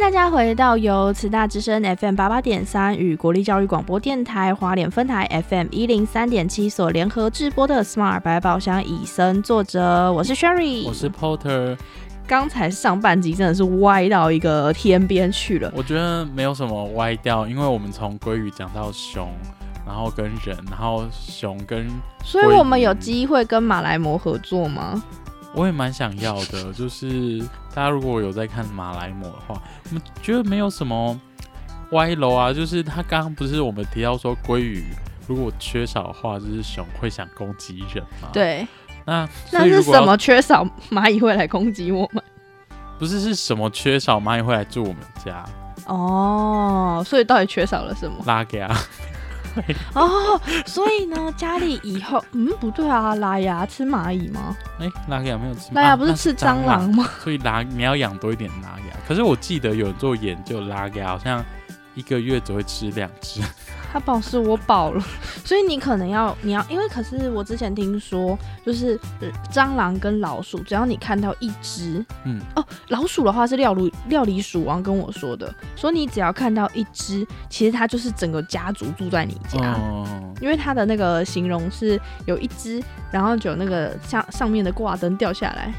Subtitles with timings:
[0.00, 11.76] 大家回到由慈大之声 FM 八八点三与国立教育广播电台华联分台 FM 一零三点七所联合制播的 Smart 百宝箱以身作则，我是 Sherry，我是 Porter。
[12.26, 19.28] 刚才上半集真的是歪到一个天边去了，我觉得没有什么歪掉，因为我们从鲑鱼讲到熊，
[19.86, 21.86] 然后跟人，然后熊跟，
[22.24, 25.00] 所以我们有机会跟马来貘合作吗？
[25.52, 27.42] 我也蛮想要的，就是
[27.74, 31.18] 大家如果有在看马来貘的话，我们觉得没有什么
[31.92, 32.52] 歪楼啊。
[32.52, 34.84] 就是他刚刚不是我们提到说鲑鱼
[35.26, 38.28] 如果缺少的话，就是熊会想攻击人嘛？
[38.32, 38.66] 对。
[39.06, 42.22] 那那是什么缺少蚂蚁会来攻击我们？
[42.98, 45.44] 不是是什么缺少蚂蚁会来住我们家？
[45.86, 48.22] 哦，所以到底缺少了什么？
[48.26, 48.68] 拉牙。
[49.94, 54.56] 哦，所以呢，家里以后嗯不对啊，拉牙吃蚂蚁吗？
[54.78, 57.08] 哎，拉牙没有吃，拉牙不是吃蟑螂吗？
[57.22, 58.96] 所以拉你要养多一点拉牙。
[59.06, 61.44] 可是我记得有人做研究，拉牙好像
[61.94, 63.40] 一个月只会吃两只。
[63.92, 65.04] 他饱是我饱了，
[65.44, 68.98] 所以你可能要你要，因为可是我之前听说，就是
[69.52, 72.40] 蟑螂跟老鼠，只要你看到一只，嗯。
[72.54, 80.06] 哦，老鼠的话是料理料理鼠王跟我说的，说你只要看到一只，其实它就是整个家族住在你家，哦。
[80.40, 85.74] 因为它的那个形容是有一只，然后就那个像上面的挂灯掉下来，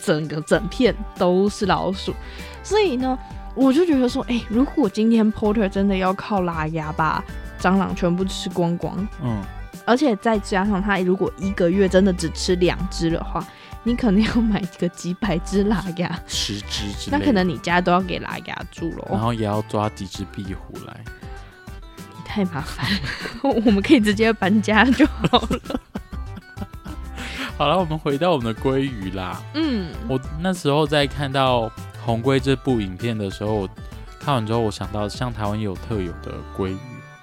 [0.00, 2.14] 整个整片都是老鼠，
[2.62, 3.18] 所以呢，
[3.54, 7.24] 我就觉得说，哎，如果今天 Porter 真的要靠拉牙吧。
[7.60, 9.42] 蟑螂全部吃光光，嗯，
[9.84, 13.44] 而且再加上它如果一个月真的只吃两只的话，
[13.82, 21.04] 你可能要买个几百只拉牙，十只之那可能你家都要给拉牙住了，然后也要抓几只壁虎来，
[22.24, 22.86] 太麻烦，
[23.42, 25.60] 我们可以直接搬家就好了。
[27.56, 29.40] 好了，我们回到我们的鲑鱼啦。
[29.54, 31.62] 嗯，我那时候在看到
[32.04, 33.66] 《红龟》这部影片的时候，
[34.20, 36.78] 看完之后我想到，像台湾有特有的鲑鱼。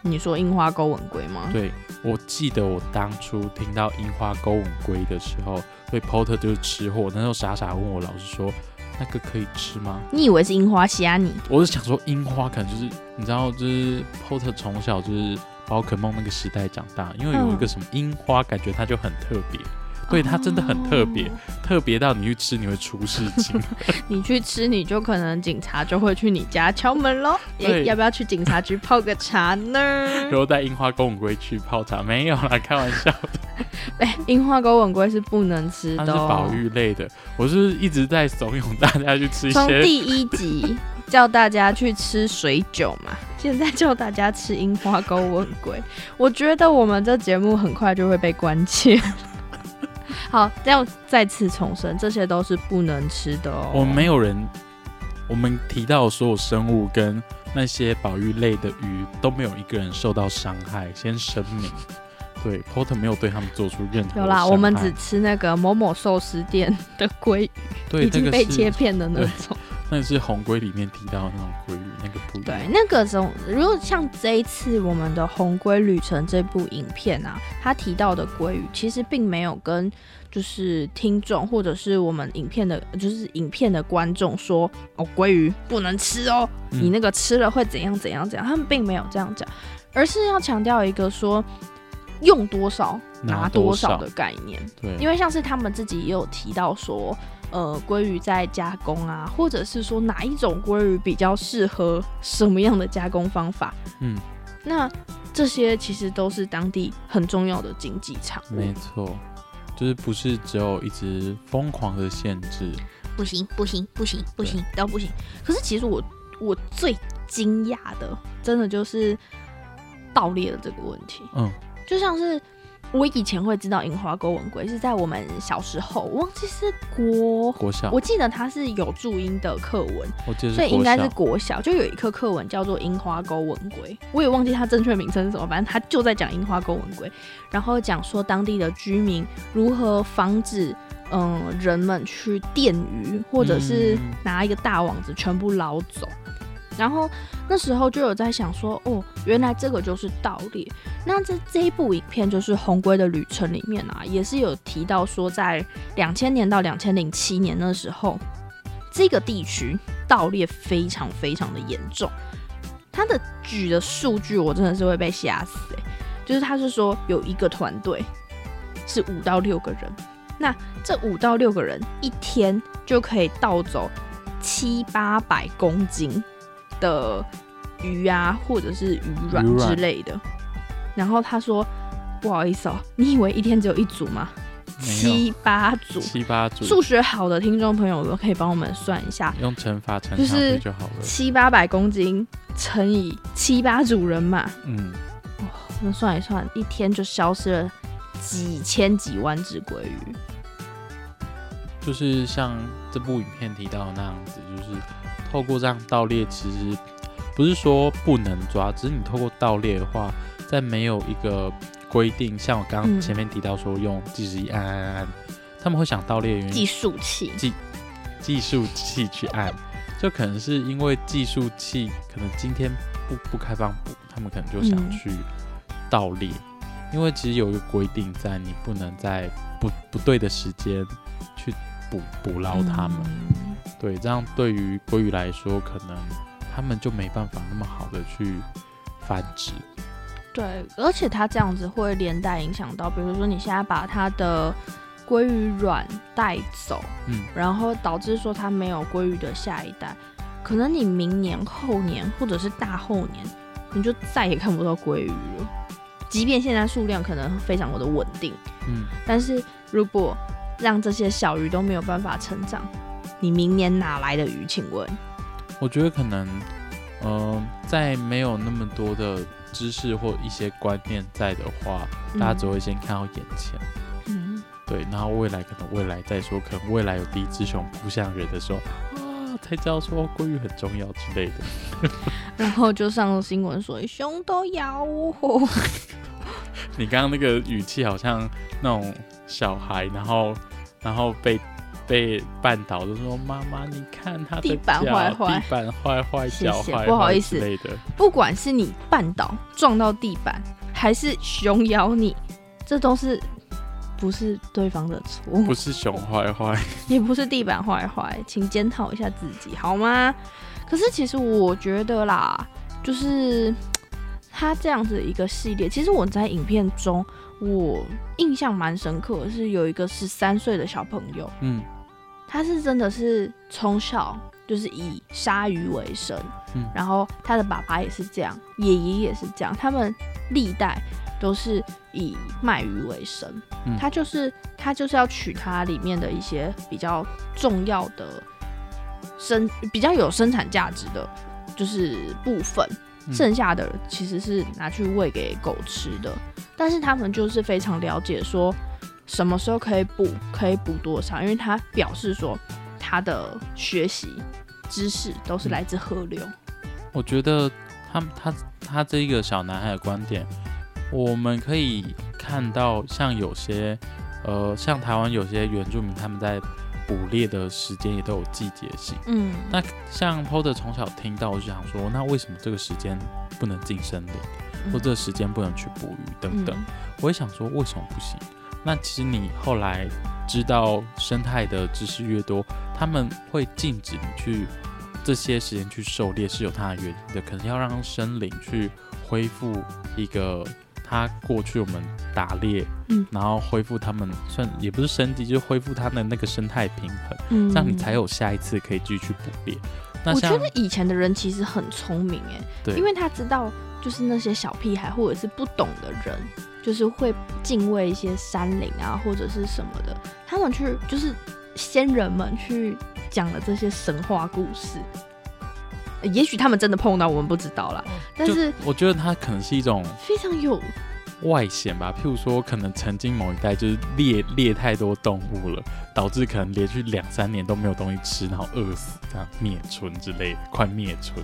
[0.05, 1.49] 你说樱花钩吻龟吗？
[1.53, 1.71] 对，
[2.03, 8.51] 我记得我当初听到樱花钩吻龟的时候，对 Porter 就是吃货，那时候傻傻问我老师说，
[8.99, 10.01] 那个可以吃吗？
[10.11, 11.15] 你以为是樱花虾？
[11.15, 11.31] 你？
[11.49, 19.59] 我是想说樱花可能就是你知道，就是 Potter 从小就是宝可梦那个时代长大，因为有一个什么樱花，感觉它就很特别。
[20.13, 21.27] 对它真的很特别，
[21.63, 23.59] 特别到你去吃你会出事情。
[24.07, 27.35] 你去吃你就可能警察就会去你家敲门喽。
[27.83, 29.79] 要不要去警察局泡个茶呢？
[30.29, 32.03] 然后带樱花公吻龟去泡茶？
[32.03, 33.29] 没有啦，开玩笑的。
[33.97, 37.09] 哎，樱花公吻龟是不能吃的，它是保育类的。
[37.35, 39.59] 我是一直在怂恿大家去吃一些。
[39.59, 45.81] 从第一集叫大家去吃水酒嘛，现在叫大家吃樱花钩吻龟。
[46.17, 49.01] 我觉得我们这节目很快就会被关切。
[50.33, 53.69] 好，要再次重申，这些都是不能吃的哦。
[53.71, 54.35] 我们没有人，
[55.29, 57.21] 我们提到所有生物跟
[57.53, 60.91] 那些保育类的鱼都没有一个人受到伤害。
[60.95, 61.71] 先声明，
[62.43, 67.51] 对，Porter 没有对他们做出任何有啦，我们只吃那个某某寿司店的鲑鱼，
[67.87, 69.55] 对，已经被切片的那种。
[69.89, 79.91] 那是红龟里面提到的那种鲑鱼，那个不一对，那个种如果像这一次我们的红龟旅程这部影片啊，他提到的鲑鱼其实并没有跟
[80.31, 89.47] 就是听众或者是我们影片的，就是影片的观众说哦，鲑鱼不能吃哦，你那个吃了会怎样怎样怎样，他们并没有这样讲，
[89.93, 91.43] 而是要强调一个说
[92.21, 97.17] 用多少拿多少的概念，对，因为像是他们自己也有提到说。
[97.51, 103.71] 呃，鲑鱼在加工啊，或者是说哪一种鲑鱼比较适合什么样的加工方法？
[103.99, 104.17] 嗯，
[104.63, 104.89] 那
[105.31, 108.41] 这些其实都是当地很重要的经济场。
[108.49, 109.15] 没错，
[109.75, 112.71] 就是不是只有一直疯狂的限制，
[113.15, 115.07] 不行不行不行不行都不行。
[115.45, 116.03] 可是其实我
[116.41, 116.97] 我最
[117.27, 119.15] 惊讶的，真的就是
[120.11, 121.21] 盗猎的这个问题。
[121.35, 121.51] 嗯，
[121.87, 122.41] 就像是。
[122.93, 131.59] 我以前会知道樱花钩吻龟是在我们小时候，我忘记是国国小，我记得它是有注音的课文，我记得，所以应该是国小。
[131.59, 137.11] 就有一课课文叫做樱花钩吻龟，我也忘记它正确名称是什么，反正它就在讲樱花钩吻龟，
[137.49, 140.75] 然后讲说当地的居民如何防止
[141.11, 146.07] 嗯人们去电鱼，或者是拿一个大网子全部捞走。
[146.77, 147.09] 然后
[147.47, 150.67] 那时候就有在想说，哦，原来这个就是盗猎。
[151.05, 155.65] 那这这一部影片就是《红龟的旅程》里面啊，也是有提到说，在
[155.95, 158.17] 两千年到两千零七年那时候，
[158.91, 159.77] 这个地区
[160.07, 162.09] 盗猎非常非常的严重。
[162.91, 165.57] 他的举的数据，我真的是会被吓死！
[166.25, 168.03] 就是他是说有一个团队
[168.85, 169.91] 是五到六个人，
[170.37, 173.89] 那这五到六个人一天就可以盗走
[174.39, 176.23] 七八百公斤。
[176.83, 177.25] 的
[177.81, 179.01] 鱼啊，或者是鱼
[179.31, 180.19] 卵之类的。
[180.93, 181.65] 然后他说
[182.21, 184.27] ：“不好意思哦，你以为一天只有一组吗？
[184.79, 186.01] 七八组。
[186.01, 191.01] 七八组，数学好的听众朋友都可以帮我们算一下，用乘法乘上就是就好了。
[191.01, 192.27] 七八百公斤
[192.57, 194.91] 乘以七八组人马，嗯，
[195.81, 197.71] 那算一算，一天就消失了
[198.19, 200.15] 几千几万只鲑鱼。
[201.79, 202.55] 就是像
[202.91, 204.79] 这部影片提到的那样子，就是
[205.33, 206.77] 透过这样盗猎，其实
[207.35, 210.13] 不是说不能抓，只是你透过盗猎的话，
[210.47, 211.51] 在没有一个
[211.89, 215.07] 规定，像我刚嗯刚前面提到说用计时器按按按按，
[215.59, 217.33] 他们会想盗猎的原因计数器，
[218.21, 219.51] 计数器去按，
[219.99, 222.69] 就可能是因为计数器可能今天
[223.09, 225.09] 不不开放捕，他们可能就想嗯去
[225.89, 226.29] 盗猎，
[226.93, 229.27] 因为其实有一个规定在，你不能在
[229.59, 230.85] 不不对的时间
[231.35, 231.51] 去
[231.89, 232.99] 捕捕捞它们。
[233.03, 233.42] 嗯
[233.83, 235.97] 对，这样对于鲑鱼来说，可能
[236.55, 238.39] 他们就没办法那么好的去
[239.01, 239.51] 繁殖。
[240.33, 244.55] 对，而且它这样子会连带影响到，比如说你现在把它的
[245.05, 245.85] 鲑鱼卵
[246.15, 249.93] 带走，嗯，然后导致说它没有鲑鱼的下一代，
[250.41, 253.25] 可能你明年、后年或者是大后年，
[253.73, 255.67] 你就再也看不到鲑鱼了。
[256.07, 258.33] 即便现在数量可能非常的稳定，
[258.65, 260.15] 嗯，但是如果
[260.57, 262.65] 让这些小鱼都没有办法成长，
[263.23, 264.45] 你明年哪来的鱼？
[264.45, 264.85] 请问？
[265.61, 266.27] 我觉得可能，
[267.03, 269.17] 呃，在没有那么多的
[269.53, 271.87] 知识或一些观念在的话，
[272.19, 273.57] 大家只会先看到眼前。
[274.07, 281.89] 嗯，对，然后未来可能未来再说，可能未来有第一只熊扑向人的时候，啊，才知道说鲑鱼很重要之类的。
[282.35, 285.47] 然后就上了新闻说熊都咬我。
[286.75, 288.29] 你刚刚那个语气好像
[288.61, 288.93] 那种
[289.27, 290.33] 小孩，然后
[290.81, 291.39] 然后被
[291.87, 295.39] 被绊倒，就说妈妈，你看他的地板脚坏坏。
[295.39, 297.39] 地板坏坏，脚坏坏不好意思。
[297.39, 297.71] 类的。
[297.97, 300.41] 不管是你绊倒撞到地板，
[300.73, 302.15] 还是熊咬你，
[302.65, 303.21] 这都是
[303.97, 306.57] 不是对方的错，不是熊坏坏，
[306.87, 310.13] 也不是地板坏坏，请检讨一下自己好吗？
[310.69, 312.47] 可是其实我觉得啦，
[312.81, 313.53] 就是
[314.31, 317.05] 他这样子一个系列，其实我在影片中
[317.39, 317.85] 我
[318.17, 321.61] 印象蛮深刻的是有一个十三岁的小朋友，嗯
[322.33, 326.19] 他是真的是从小就是以鲨鱼为生，
[326.55, 329.93] 嗯然后他的爸爸也是这样，爷爷也是这样，他们
[330.31, 330.81] 历代
[331.21, 333.29] 都是以卖鱼为生。
[333.67, 338.07] 嗯他就是他就是要取它里面的一些比较重要的
[339.19, 341.07] 生比较有生产价值的，
[341.55, 342.67] 就是部分，
[343.05, 346.11] 嗯剩下的其实是拿去喂给狗吃的。
[346.57, 348.51] 但是他们就是非常了解说
[349.05, 352.37] 什么时候可以补，可以补多少，因为他表示说
[352.79, 354.13] 他的学习
[354.69, 356.19] 知识都是来自河流。
[356.91, 357.49] 我觉得
[357.91, 358.33] 他他
[358.65, 360.25] 他这一个小男孩的观点，
[360.91, 363.77] 我们可以看到，像有些
[364.23, 366.39] 呃，像台湾有些原住民，他们在
[366.87, 368.97] 捕猎的时间也都有季节性。
[369.07, 369.61] 嗯，那
[369.91, 372.97] 像 POD 从小听到，我就想说，那为什么这个时间
[373.39, 374.13] 不能进森林，
[374.71, 376.55] 或这个时间不能去捕鱼等等？
[376.55, 376.65] 嗯
[377.01, 378.17] 我也想说，为什么不行？
[378.63, 379.87] 那其实你后来
[380.27, 384.47] 知道生态的知识越多，他们会禁止你去
[385.03, 388.71] 这些时间去狩猎是有它的原因的，可能要让森林去
[389.05, 389.61] 恢复
[389.97, 390.45] 一个
[390.83, 391.83] 它过去我们
[392.15, 393.05] 打猎，嗯。
[393.11, 397.49] 然后恢复他们算也不是生机，就是恢复它的那个生态平衡，嗯。
[397.49, 399.57] 这样你才有下一次可以继续去捕猎。
[400.05, 403.49] 我觉得以前的人其实很聪明哎，对，因为他知道，
[403.81, 406.17] 就是那些小屁孩或者是不懂的人，
[406.63, 411.13] 就是会敬畏一些山林啊，或者是什么的，他们去就是
[411.55, 412.77] 先人们去
[413.09, 414.79] 讲了这些神话故事。
[416.01, 417.83] 呃也许他们真的碰到，我们不知道啦。
[418.17, 420.61] 但就是我觉得它可能是一种非常有，
[421.21, 425.63] 外显吧，譬如说，可能曾经某一代就是猎猎太多动物了，
[425.95, 431.23] 导致可能连续两三年都没有东西吃，然后饿死，这样灭村之类的，快灭村。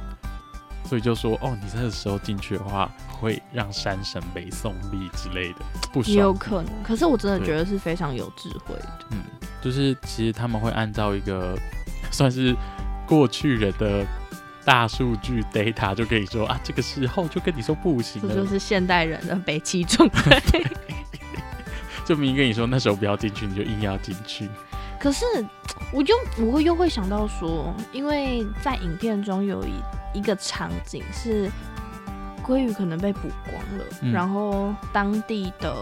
[0.90, 2.90] 所以就说，哦，你这个时候进去的话，
[3.22, 5.60] 会让山神没送力之类的，
[5.94, 6.34] 不也有。
[6.34, 6.74] 可能。
[6.84, 8.90] 可是我真的对觉得是非常有智慧的。
[9.12, 9.20] 嗯，
[9.62, 11.56] 就是其实他们会按照一个
[12.10, 12.56] 算是
[13.06, 14.04] 过去人的
[14.66, 20.42] 大数据 data，就跟你说啊，这个时候就跟你说不行了，这就是现代人的北齐状态。
[22.04, 24.50] 就明明跟你说那时候不要进去，你就硬要进去。
[25.00, 25.24] 可是，
[25.94, 29.74] 我就我会又会想到说，因为在影片中有一
[30.14, 31.50] 一个场景是
[32.44, 35.76] 鲑鱼可能被捕光了，嗯然后当地的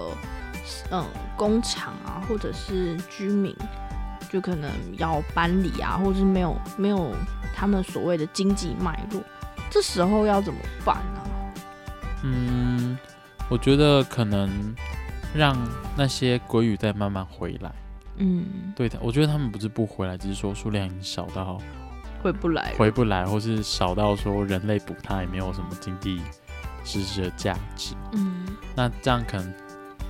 [0.91, 1.05] 嗯
[1.35, 3.55] 工厂啊，或者是居民，
[4.29, 7.13] 就可能要搬离啊，或者是没有没有
[7.55, 9.21] 他们所谓的经济脉络。
[9.69, 11.21] 这这时候要怎么办呢、
[12.23, 12.97] 嗯，
[13.47, 14.75] 我觉得可能
[15.35, 15.55] 让
[15.95, 17.71] 那些鲑鱼再慢慢回来。
[18.15, 21.61] 嗯，对的，我觉得他们不是不回来，只是说数量已经少到
[22.21, 22.73] 回不来。
[22.77, 26.21] 回不来，或是少到说人类补它也没有什么经济
[26.83, 27.95] 实质的价值。
[28.13, 28.45] 嗯
[28.75, 29.53] 那这样可能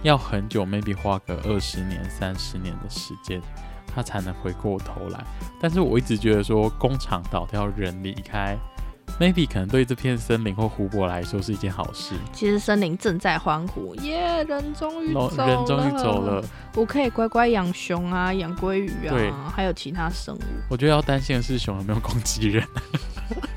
[0.03, 3.41] 要很久，maybe 花个二十年、三十年的时间，
[3.93, 5.25] 它才能回过头来。
[5.59, 8.57] 但是我一直觉得说，工厂倒掉，人离开
[9.19, 12.13] ，maybe 可能对这片森林或湖泊来说是一件好事。
[12.33, 16.43] 其实森林正在欢呼，耶、人终于老走了，人终于走了，
[16.75, 20.41] 我可以乖乖养熊啊，养鲑鱼啊，还有其他生物。
[20.69, 22.63] 我觉得要担心的是熊有没有攻击人，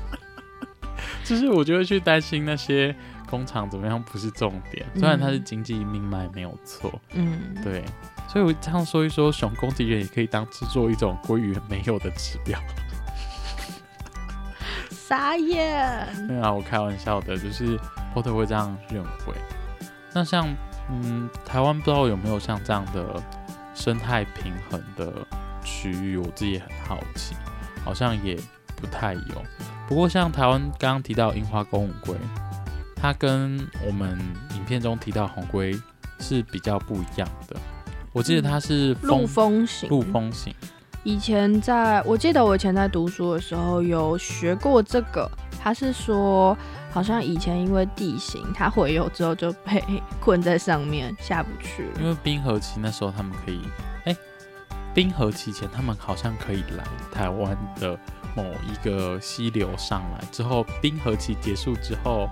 [1.23, 2.95] 就是我就会去担心那些
[3.29, 7.83] 工厂怎么样不是重点，虽然它是嗯经济命脉没有错，嗯，对，
[8.27, 12.59] 所以我这样说一说，熊攻击人也可以当制作一种鲑鱼没有的指标。
[15.11, 16.07] 傻眼。
[16.25, 17.77] 对啊，我开玩笑的，就是
[18.15, 19.35] Porter 会这样认为。
[20.13, 20.47] 那像
[20.89, 23.21] 嗯，台湾不知道有没有像这样的
[23.75, 25.11] 生态平衡的
[25.65, 27.35] 区域，我自己也很好奇，
[27.83, 28.37] 好像也
[28.77, 29.43] 不太有。
[29.85, 32.15] 不过像台湾刚刚提到樱花公舞龟，
[32.95, 34.17] 它跟我们
[34.55, 35.77] 影片中提到红龟
[36.19, 37.57] 是比较不一样的。
[38.13, 40.55] 我记得它是陆风风型，陆风型，
[41.03, 45.29] 以前在我记得我以前在读书的时候有学过这个，
[45.59, 46.55] 他是说
[46.91, 49.83] 好像以前因为地形它回游之后就被
[50.19, 51.99] 困在上面下不去了。
[51.99, 53.61] 因为冰河期那时候他们可以，
[54.05, 54.15] 哎、
[54.93, 57.97] 冰河期前他们好像可以来台湾的
[58.35, 62.29] 某一个溪流上来，之后冰河期结束之后，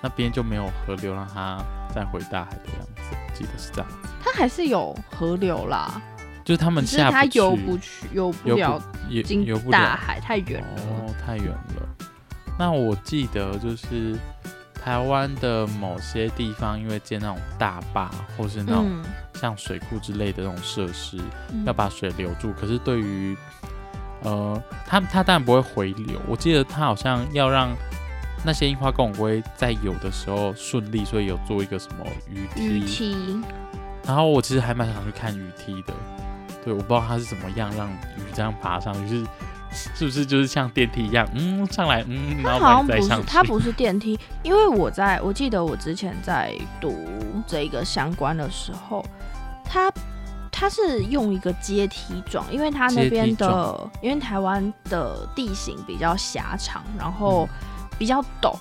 [0.00, 1.62] 那边就没有河流让它
[1.94, 3.88] 再回大海的样子，记得是这样，
[4.20, 6.02] 它还是有河流啦，
[6.50, 10.82] 就是他们下去它游不去，游不游了游不了，大海，太远了。
[10.82, 12.06] 哦，太远了。
[12.58, 14.18] 那我记得就是
[14.74, 19.04] 台湾的某些地方，因为建那种大坝或是那种嗯，
[19.34, 21.18] 像水库之类的那种设施，
[21.52, 22.52] 嗯要把水留住。
[22.60, 23.36] 可是对于
[24.24, 26.20] 呃，它它当然不会回流。
[26.26, 27.70] 我记得它好像要让
[28.44, 32.66] 那些樱花公龟在游的时候顺利，所以有做一个什么鱼梯。
[32.66, 33.40] 鱼梯，
[34.04, 35.94] 然后我其实还蛮想去看雨梯的。
[36.64, 39.26] 对，我不知道它是怎么样让鱼这样爬上去，
[39.72, 43.22] 是是不是就是像电梯一样，嗯，上来，嗯，然后把它好像不是。
[43.26, 46.94] 它 不是电梯，因为我在我记得我之前在读
[47.46, 49.04] 这个相关的时候，
[49.64, 49.92] 它
[50.50, 58.54] 它是用一个阶梯状，因为它那边的，因为台湾的地形比较狭长，然后嗯比较陡。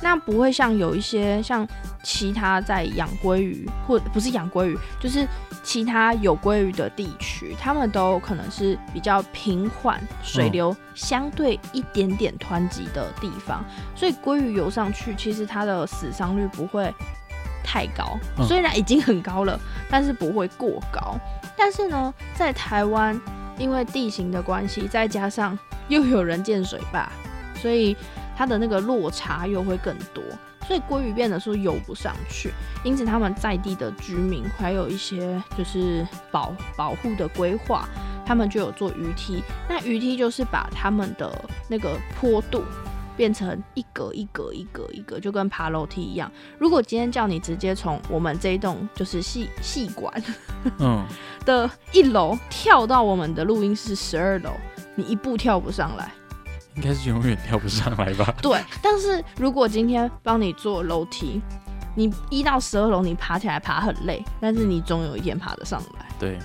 [0.00, 1.66] 那不会像有一些像
[2.02, 5.26] 其他在养鲑鱼，或不是养鲑鱼，就是
[5.62, 16.92] 其他有鲑鱼的地区，他们都可能是比较平缓，水嗯流相对一点点湍急的地方，所以鲑鱼游上去，其实它的死伤率不会
[17.64, 19.58] 太高，嗯虽然已经很高了，
[19.90, 21.18] 但是不会过高。
[21.56, 23.18] 但是呢，在台湾，
[23.58, 27.10] 因为地形的关系，再加上又有人建水坝，
[27.54, 27.96] 所以
[28.36, 30.22] 它的那个落差又会更多，
[30.68, 32.52] 所以鲑鱼变得说游不上去，
[32.84, 37.88] 因此他们在地的居民还有一些就是保保护的规划，
[38.26, 39.42] 他们就有做鱼梯。
[39.68, 41.32] 那鱼梯就是把他们的
[41.66, 42.62] 那个坡度
[43.16, 46.30] 变成一格一格一格一格，就跟爬楼梯一样。
[46.58, 50.12] 如果今天叫你直接从我们这一栋就是戏戏馆
[50.78, 51.02] 嗯，
[51.46, 54.50] 的一楼跳到我们的录音室十二楼，
[54.94, 56.12] 你一步跳不上来。
[56.76, 58.34] 应该是永远跳不上来吧？
[58.40, 61.40] 对，但是如果今天帮你做楼梯，
[61.94, 66.06] 你一到十二楼你爬起来爬很累，但是你总有一天爬得上来。
[66.18, 66.38] 对，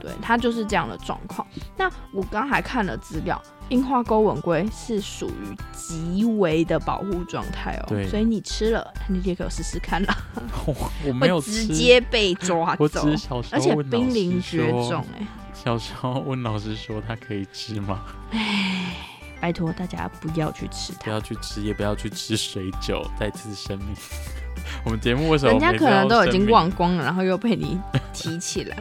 [0.00, 1.46] 对，它就是这样的状况。
[1.76, 10.16] 那我刚还看了资料，樱花钩吻龟是属于极为的保护状态哦，对所以你吃了，你也可以试试看啦，
[10.64, 10.74] 我
[11.08, 13.08] 我没有会直，接被抓走
[13.50, 18.02] 而且濒临绝种，哎、小时候问老师说它可以吃吗？
[19.42, 21.02] 拜托大家不要去吃它。
[21.02, 23.04] 不要去吃，也不要去吃水酒。
[23.18, 23.88] 再次声明，
[24.86, 27.76] 我们节目为什么人家可能都已经忘光了，然后又被你
[28.12, 28.76] 提起来。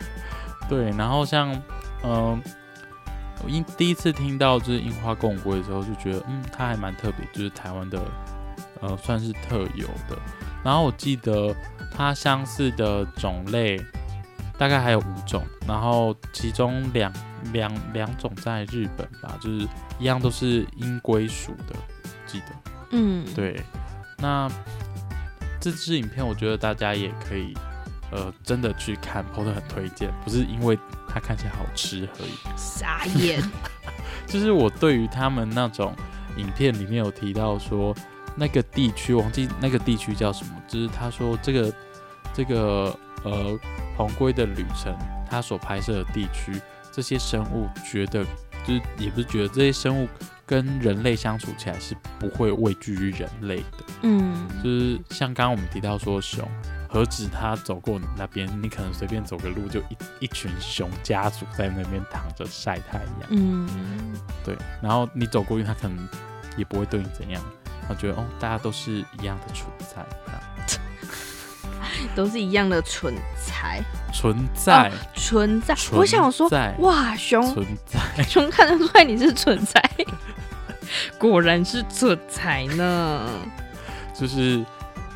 [0.68, 1.50] 对，然后像
[2.04, 2.38] 嗯，
[3.42, 7.98] 我一第一次听到就是樱花共龟的时候，就觉得嗯，它还蛮特别，就是台湾的
[8.82, 10.18] 呃算是特有的。
[10.62, 11.56] 然后我记得
[11.96, 13.80] 它相似的种类
[14.58, 17.10] 大概还有五种，然后其中两
[17.52, 19.66] 两两种在日本吧，就是
[19.98, 21.74] 一样都是鹰龟属的，
[22.26, 22.46] 记得。
[22.90, 23.60] 嗯，对，
[24.18, 24.48] 那
[25.60, 27.52] 这支影片我觉得大家也可以，
[28.10, 33.42] 呃，真的去看，POT 很推荐，不是因为它看起来好吃而已，傻眼。
[34.26, 35.94] 就是我对于他们那种
[36.36, 37.94] 影片里面有提到说，
[38.36, 41.74] 那个地区忘记那个地区叫什么，就是他说这个
[42.34, 43.58] 这个呃
[43.96, 44.96] 红龟的旅程，
[45.28, 46.60] 他所拍摄的地区，
[46.96, 48.24] 这些生物觉得
[48.66, 50.08] 就是也不是觉得这些生物
[50.46, 56.48] 跟人类相处起来是不会畏惧于人类的，嗯，就是像刚刚我们提到说熊。
[56.88, 63.22] 何止他走过你那边，你可能随便走个路，就一一群熊家族在那边躺着晒太阳。
[63.30, 63.68] 嗯，
[64.42, 64.56] 对。
[64.80, 66.08] 然后你走过去，他可能
[66.56, 67.42] 也不会对你怎样，
[67.86, 70.06] 他觉得哦，大家都是一样的存在，
[72.14, 75.74] 都是一样的存在，存在，存在。
[75.92, 76.48] 我想说，
[76.78, 79.82] 哇，熊存在， 熊看得出来你是存在，
[81.18, 83.28] 果然是蠢材呢。
[84.18, 84.64] 就是。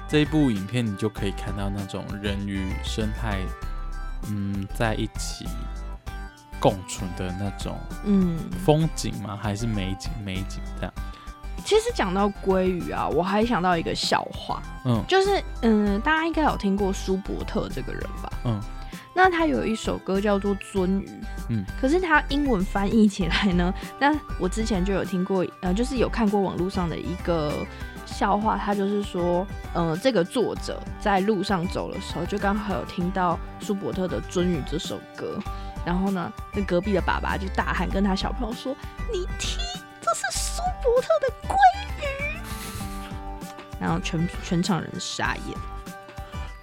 [0.08, 3.38] 这一部影片，你就可以看到那种人与生态，
[4.26, 5.46] 嗯，在一起
[6.58, 9.38] 共存的那种，嗯，风景吗？
[9.40, 10.10] 还是美景？
[10.24, 10.92] 美景这样。
[11.64, 18.32] 其实讲到鲑鱼啊，我还想到一个笑话，嗯，就是嗯，大家应该有听过舒伯特这个人吧？
[18.44, 18.60] 嗯，
[19.14, 21.06] 那他有一首歌叫做《鳟鱼》，
[21.48, 27.52] 嗯，可是他英文翻译起来呢，那我之前就有听过，呃，就是有看过网络上的一个。
[28.06, 35.38] 笑话，他就是说，呃，这个作者在路上走的时候，就刚好有听到舒伯特的《鳟鱼》这首歌，
[35.86, 38.74] 然后呢，那隔壁的爸爸就大喊，跟他小朋友说
[39.12, 39.60] ：“你听，
[40.00, 40.49] 这是
[40.82, 41.54] 舒伯特的鲑
[41.98, 42.40] 鱼。”
[43.80, 45.56] 然后全全场人傻眼。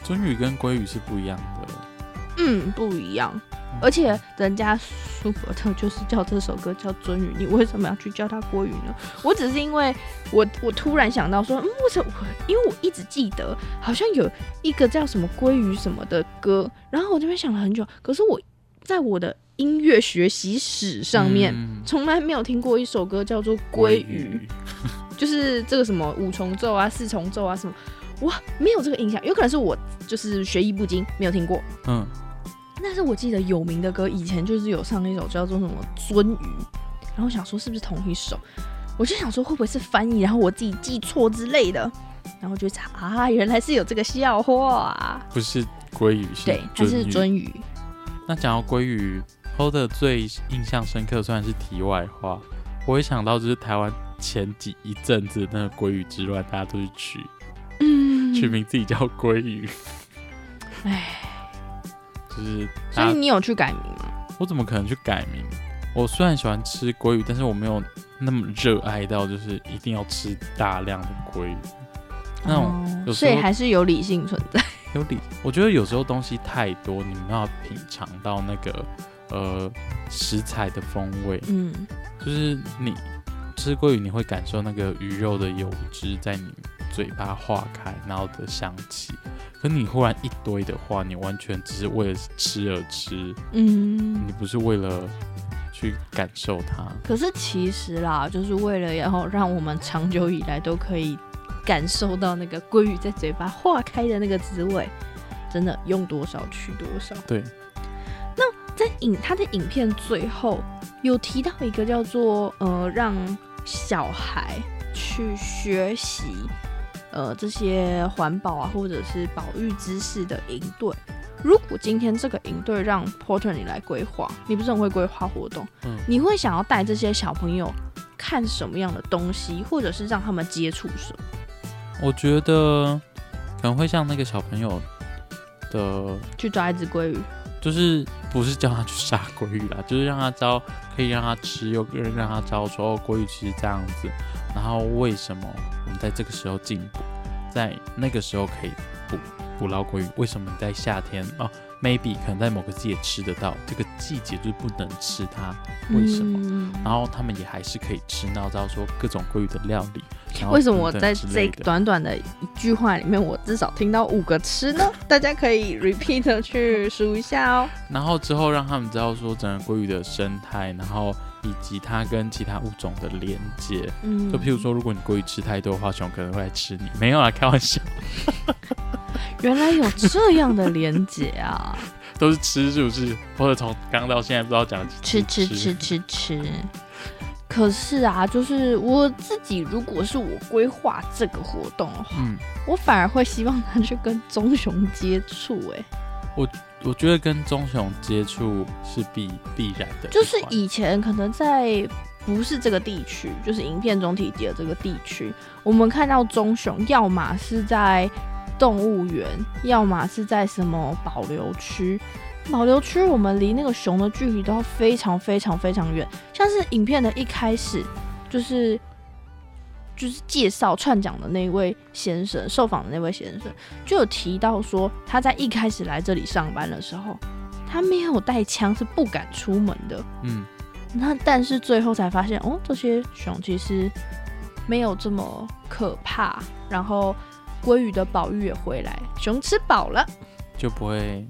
[0.04, 1.74] 鳟鱼跟鲑鱼是不一样的。
[2.38, 3.40] 嗯，不一样。
[3.80, 8.96] 而且人家舒伯特就是叫这首歌叫《鳟鱼》，你为什么要去叫它鲑鱼呢？
[9.24, 9.96] 我只是因为
[10.32, 12.12] 我我突然想到说，嗯，为什么？
[12.48, 14.28] 因为我一直记得好像有
[14.64, 18.40] 一个叫什么鲑鱼什么的歌，然后我这边想了很久，可是我
[18.84, 21.54] 在我的音乐学习史上面
[21.86, 24.40] 从来没有听过一首歌叫做《鲑鱼》，
[25.18, 27.74] 就是这个什么五重奏啊、四重奏啊什么，
[28.22, 32.06] 哇，没有这个印象，有可能是我就是学艺不精，没有听过，嗯。
[32.82, 35.74] 但是我记得有名的歌，以前就是有唱一首叫做什么
[36.14, 36.36] 《鳟鱼》，
[37.16, 38.40] 然后想说是不是同一首，
[38.98, 41.92] 我就想说会不会是翻译，然后我自己记错之类的，
[42.40, 45.66] 然后就查啊，原来是有这个笑话，不是
[45.98, 47.52] 鲑鱼，对，它是鳟鱼。
[48.28, 49.22] 那讲到鲑鱼
[49.58, 52.40] ，hold 的最印象深刻，虽然是题外话，
[52.86, 57.20] 我会想到就是台湾前几一阵子那个鲑鱼之乱，大家都是取，
[57.80, 59.68] 嗯， 取名自己叫鲑鱼，
[60.86, 61.04] 哎。
[62.30, 64.06] 就是，所以你有去改名吗？
[64.38, 65.44] 我怎么可能去改名？
[65.96, 67.82] 我虽然喜欢吃鲑鱼，但是我没有
[68.20, 71.58] 那么热爱到就是一定要吃大量的鲑鱼。
[72.46, 74.64] 那种，所以还是有理性存在。
[74.94, 78.86] 有理，我觉得有时候东西太多，你们要品尝到那个
[79.30, 79.72] 呃
[80.10, 81.42] 食材的风味。
[81.48, 81.74] 嗯，
[82.20, 82.94] 就是你
[83.56, 86.52] 吃鲑鱼，你会感受那个鱼肉的油脂在你
[86.92, 89.14] 嘴巴化开，然后的香气。
[89.60, 95.10] 可你忽然一堆的话，你完全只是为了吃而吃，嗯，你不是为了
[95.74, 96.86] 去感受它。
[97.04, 101.18] 可是其实啦，就是为了然后让我们长久以来都可以
[101.66, 104.88] 感受到那个鲑鱼在嘴巴化开的那个滋味，
[105.52, 107.16] 真的用多少取多少。
[107.26, 107.44] 对。
[108.78, 110.64] 那在影他的影片最后
[111.02, 113.16] 有提到一个叫做呃让
[113.66, 114.56] 小孩
[114.94, 116.26] 去学习。
[117.12, 120.94] 呃，这些环保啊，或者是保育知识的营队，
[121.42, 127.74] 如果今天这个营队让 Porter 你来规划，你不是很会规划活动，嗯，你会想要带这些小朋友
[128.18, 131.24] 看什么样的东西，或者是让他们接触什么？
[132.04, 133.00] 我觉得
[133.56, 134.80] 可能会像那个小朋友
[135.72, 137.18] 的去抓一只鲑鱼，
[137.60, 140.62] 就是不是叫他去杀鲑鱼啦， 就是让他招，
[140.96, 144.10] 可以让他吃，又可以让他招说哦，鲑鱼其实这样子，
[144.56, 145.98] 然后为什么我们？
[146.00, 147.00] 在这个时候进补，
[147.52, 148.72] 在那个时候可以
[149.10, 149.18] 捕
[149.58, 150.10] 捕捞鲑鱼。
[150.18, 151.50] 为什么在夏天哦
[151.82, 155.56] ？Maybe 可能在某个季节吃得到，这个季节就是不能吃它。
[155.94, 156.72] 为什么？
[156.84, 158.28] 然后他们也还是可以吃。
[158.34, 160.04] 那我知道说各种鲑鱼的料理。
[160.52, 162.22] 为什么我在这短短的一
[162.56, 164.84] 句话里面，我至少听到五个吃呢？
[165.08, 167.70] 大家可以 repeat 去数一下哦。
[167.90, 171.16] 然后之后让他们知道说整个鲑鱼的生态，然后。
[171.48, 176.90] 以及它跟其他物种的连接，嗯，就譬如说，如果你过于吃太多的话，熊可能会来吃你。
[177.00, 177.82] 没有啊，开玩笑。
[179.42, 181.78] 原来有这样的连接啊！
[182.18, 183.16] 都是吃，是不是？
[183.38, 186.42] 或者从刚到现在不知道讲吃吃吃吃吃。
[187.48, 192.36] 可是啊，就是我自己，如果是我规划这个活动的话，嗯，
[192.68, 195.60] 我反而会希望他去跟棕熊接触。
[195.70, 195.84] 哎，
[196.36, 196.48] 我。
[196.84, 201.88] 我觉得跟棕熊接触是必必然的，就是以前可能在
[202.26, 205.34] 不是这个地区，就是影片中提及的这个地区。
[205.64, 208.10] 我们看到棕熊，要么是在
[208.60, 209.28] 动物园，
[209.64, 212.00] 要么是在什么保留区。
[212.50, 216.08] 保留区我们离那个熊的距离都非常非常非常远。
[216.32, 217.84] 像是影片的一开始，
[218.30, 218.80] 就是
[219.98, 223.52] 就是介绍串讲的那位先生，受访的那位先生
[223.86, 227.18] 就有提到说，他在一开始来这里上班的时候，
[227.68, 230.02] 他没有带枪，是不敢出门的。
[230.24, 230.46] 嗯，
[230.94, 233.92] 那但是最后才发现，哦，这些熊其实
[234.68, 236.40] 没有这么可怕。
[236.70, 237.16] 然后
[237.64, 240.06] 鲑鱼的宝玉也回来，熊吃饱了
[240.58, 241.26] 就不会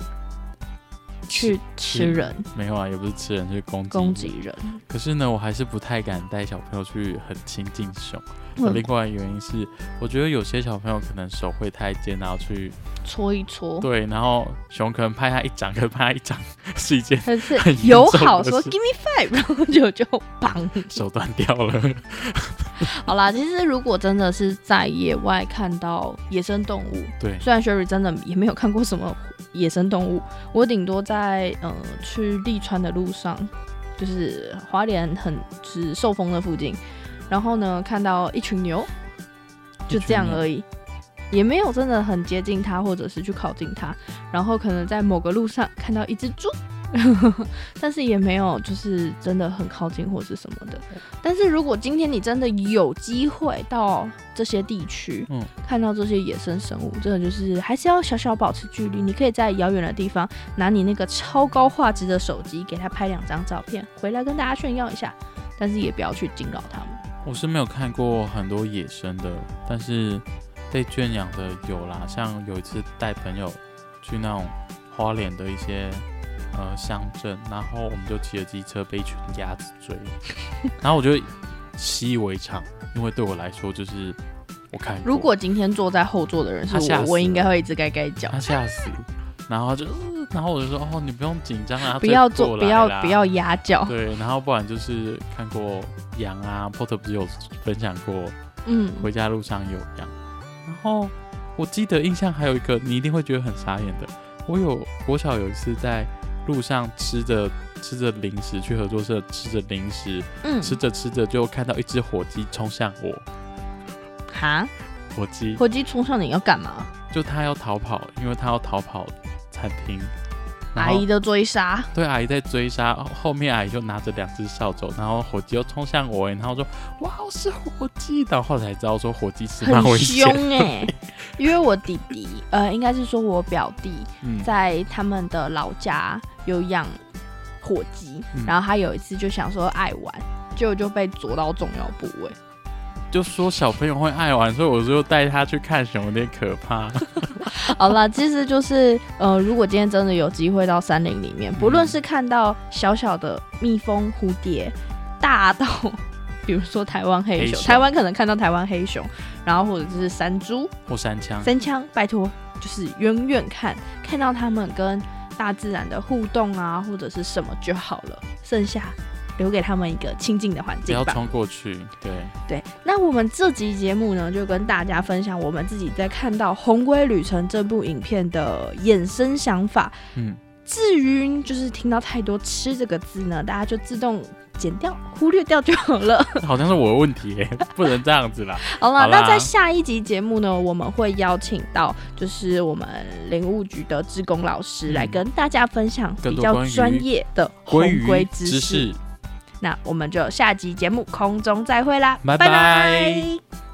[1.28, 4.56] 去吃人，没有啊，也不是吃人，是攻击攻击人。
[4.88, 8.22] 可是呢，我还是不太敢带小朋友去很亲近熊。
[8.60, 9.68] 嗯另外原因是，
[10.00, 12.72] 我觉得有些小朋友可能手会太尖，然后去
[13.06, 16.40] 搓一搓，对，然后熊可能拍他一掌，可能拍他一掌
[16.76, 20.04] 是一件很友好说 “give me five”， 然后就就
[20.40, 20.68] 绑。
[20.90, 21.82] 手断掉了。
[23.06, 29.16] 好啦，其实如果真的是在野外看到野生动物，对，虽然 Sherry 真的也没有看过什么
[29.54, 30.22] 野生动物，
[30.54, 33.38] 我顶多在呃去利川的路上，
[33.98, 36.76] 就是华联很是受风的附近，
[37.30, 38.86] 然后呢看到一群牛，
[39.88, 40.64] 就这样而已，
[41.32, 43.96] 也没有真的很接近它，或者是去靠近它，
[44.32, 46.50] 然后可能在某个路上看到一只猪。
[47.82, 50.80] 但是也没有，就是真的很靠近或是什么的。
[51.22, 59.02] 但是如果今天你真的有机会到这些地区，嗯看到这些野生生物，真的就是还是要小小保持距离。
[59.02, 65.14] 你可以在遥远的地方拿你那个超高画质的手机，给他拍两张照片，回来跟大家炫耀一下。
[65.60, 66.88] 但是也不要去惊扰他们。
[67.26, 69.34] 我是没有看过很多野生的，
[69.68, 70.22] 但是
[70.72, 72.06] 被圈养的有啦。
[72.08, 73.52] 像有一次带朋友
[74.04, 74.46] 去那种
[74.96, 75.90] 花脸的一些
[76.58, 79.96] 呃乡镇，然后我们就骑着机车被一群鸭子追，
[80.82, 81.12] 然后我就
[81.78, 82.64] 习以为常，
[82.96, 84.14] 因为对我来说就是
[84.72, 88.90] 我看如果今天坐在后座的人是我，他吓死我应该会一直该该叫他，吓死，
[89.50, 89.92] 然后就、呃
[90.32, 93.82] 然后我就说哦，你不用紧张啊，不要做做，不要不要鸭叫。
[93.86, 95.80] 对，然后不然就是看过
[96.18, 97.26] 羊啊，Porter 不是有
[97.64, 98.14] 分享过
[98.66, 100.08] 嗯，回家路上有羊，
[100.66, 101.10] 然后
[101.56, 104.08] 我记得印象还有一个你一定会觉得很傻眼的，
[104.48, 106.06] 我有国小有一次在
[106.48, 107.50] 路上吃着
[107.82, 113.14] 吃着零食去合作社吃着零食，嗯，吃着吃着就看到一只火鸡冲向我，
[114.34, 114.68] 哈，
[115.16, 115.56] 火鸡。
[115.58, 116.88] 火鸡冲上你要干嘛？
[117.14, 119.06] 就他要逃跑，因为他要逃跑
[119.52, 120.00] 餐厅，
[120.76, 126.66] 阿姨的追杀，对阿姨在追杀，后面阿姨就拿着两只扫帚，然后火鸡又冲向我，然后说
[127.02, 130.26] 哇是火鸡，然后后来才知道说火鸡是蛮很危险。
[130.26, 130.88] 凶哎、
[131.38, 133.92] 因为我弟弟，呃，应该是说我表弟，
[134.24, 136.86] 嗯，在他们的老家有养
[137.62, 140.14] 火鸡，嗯然后他有一次就想说爱玩，
[140.56, 142.32] 结果就被啄到重要部位。
[143.10, 146.90] 就说小朋友会爱玩，所以我就带他去看熊，有点可怕。
[147.80, 154.70] 好啦，其实就是呃，如果今天真的有机会到山林里面，不论是看到小小的蜜蜂、蝴蝶，
[155.22, 155.66] 大到
[156.48, 159.06] 比如说台湾黑熊，台湾可能看到台湾黑熊，
[159.46, 162.32] 然后或者就是山猪、或山枪，三枪，拜托，
[162.62, 165.00] 就是远远看，看到他们跟
[165.38, 168.86] 大自然的互动啊，或者是什么就好了，剩下
[169.38, 171.04] 留给他们一个清静的环境吧。
[171.04, 171.78] 不要冲过去。
[172.02, 172.12] 对，
[172.48, 179.92] 对，那我们这集节目呢，就跟大家分享我们自己在看到《红龟旅程》这部影片的衍生想法。
[180.16, 180.34] 嗯，
[180.66, 184.24] 至于就是听到太多“吃”这个字呢，大家就自动
[184.58, 186.26] 剪掉、忽略掉就好了。
[186.46, 188.58] 好像是我的问题耶， 不能这样子啦。
[188.80, 192.88] 好了，那在下一集节目呢，我们会邀请到就是我们
[193.30, 198.94] 林务局的志工老师嗯来跟大家分享比较专业的红鲑龟鱼知知识。
[199.60, 203.67] 那我们就下集节目空中再会啦，拜拜拜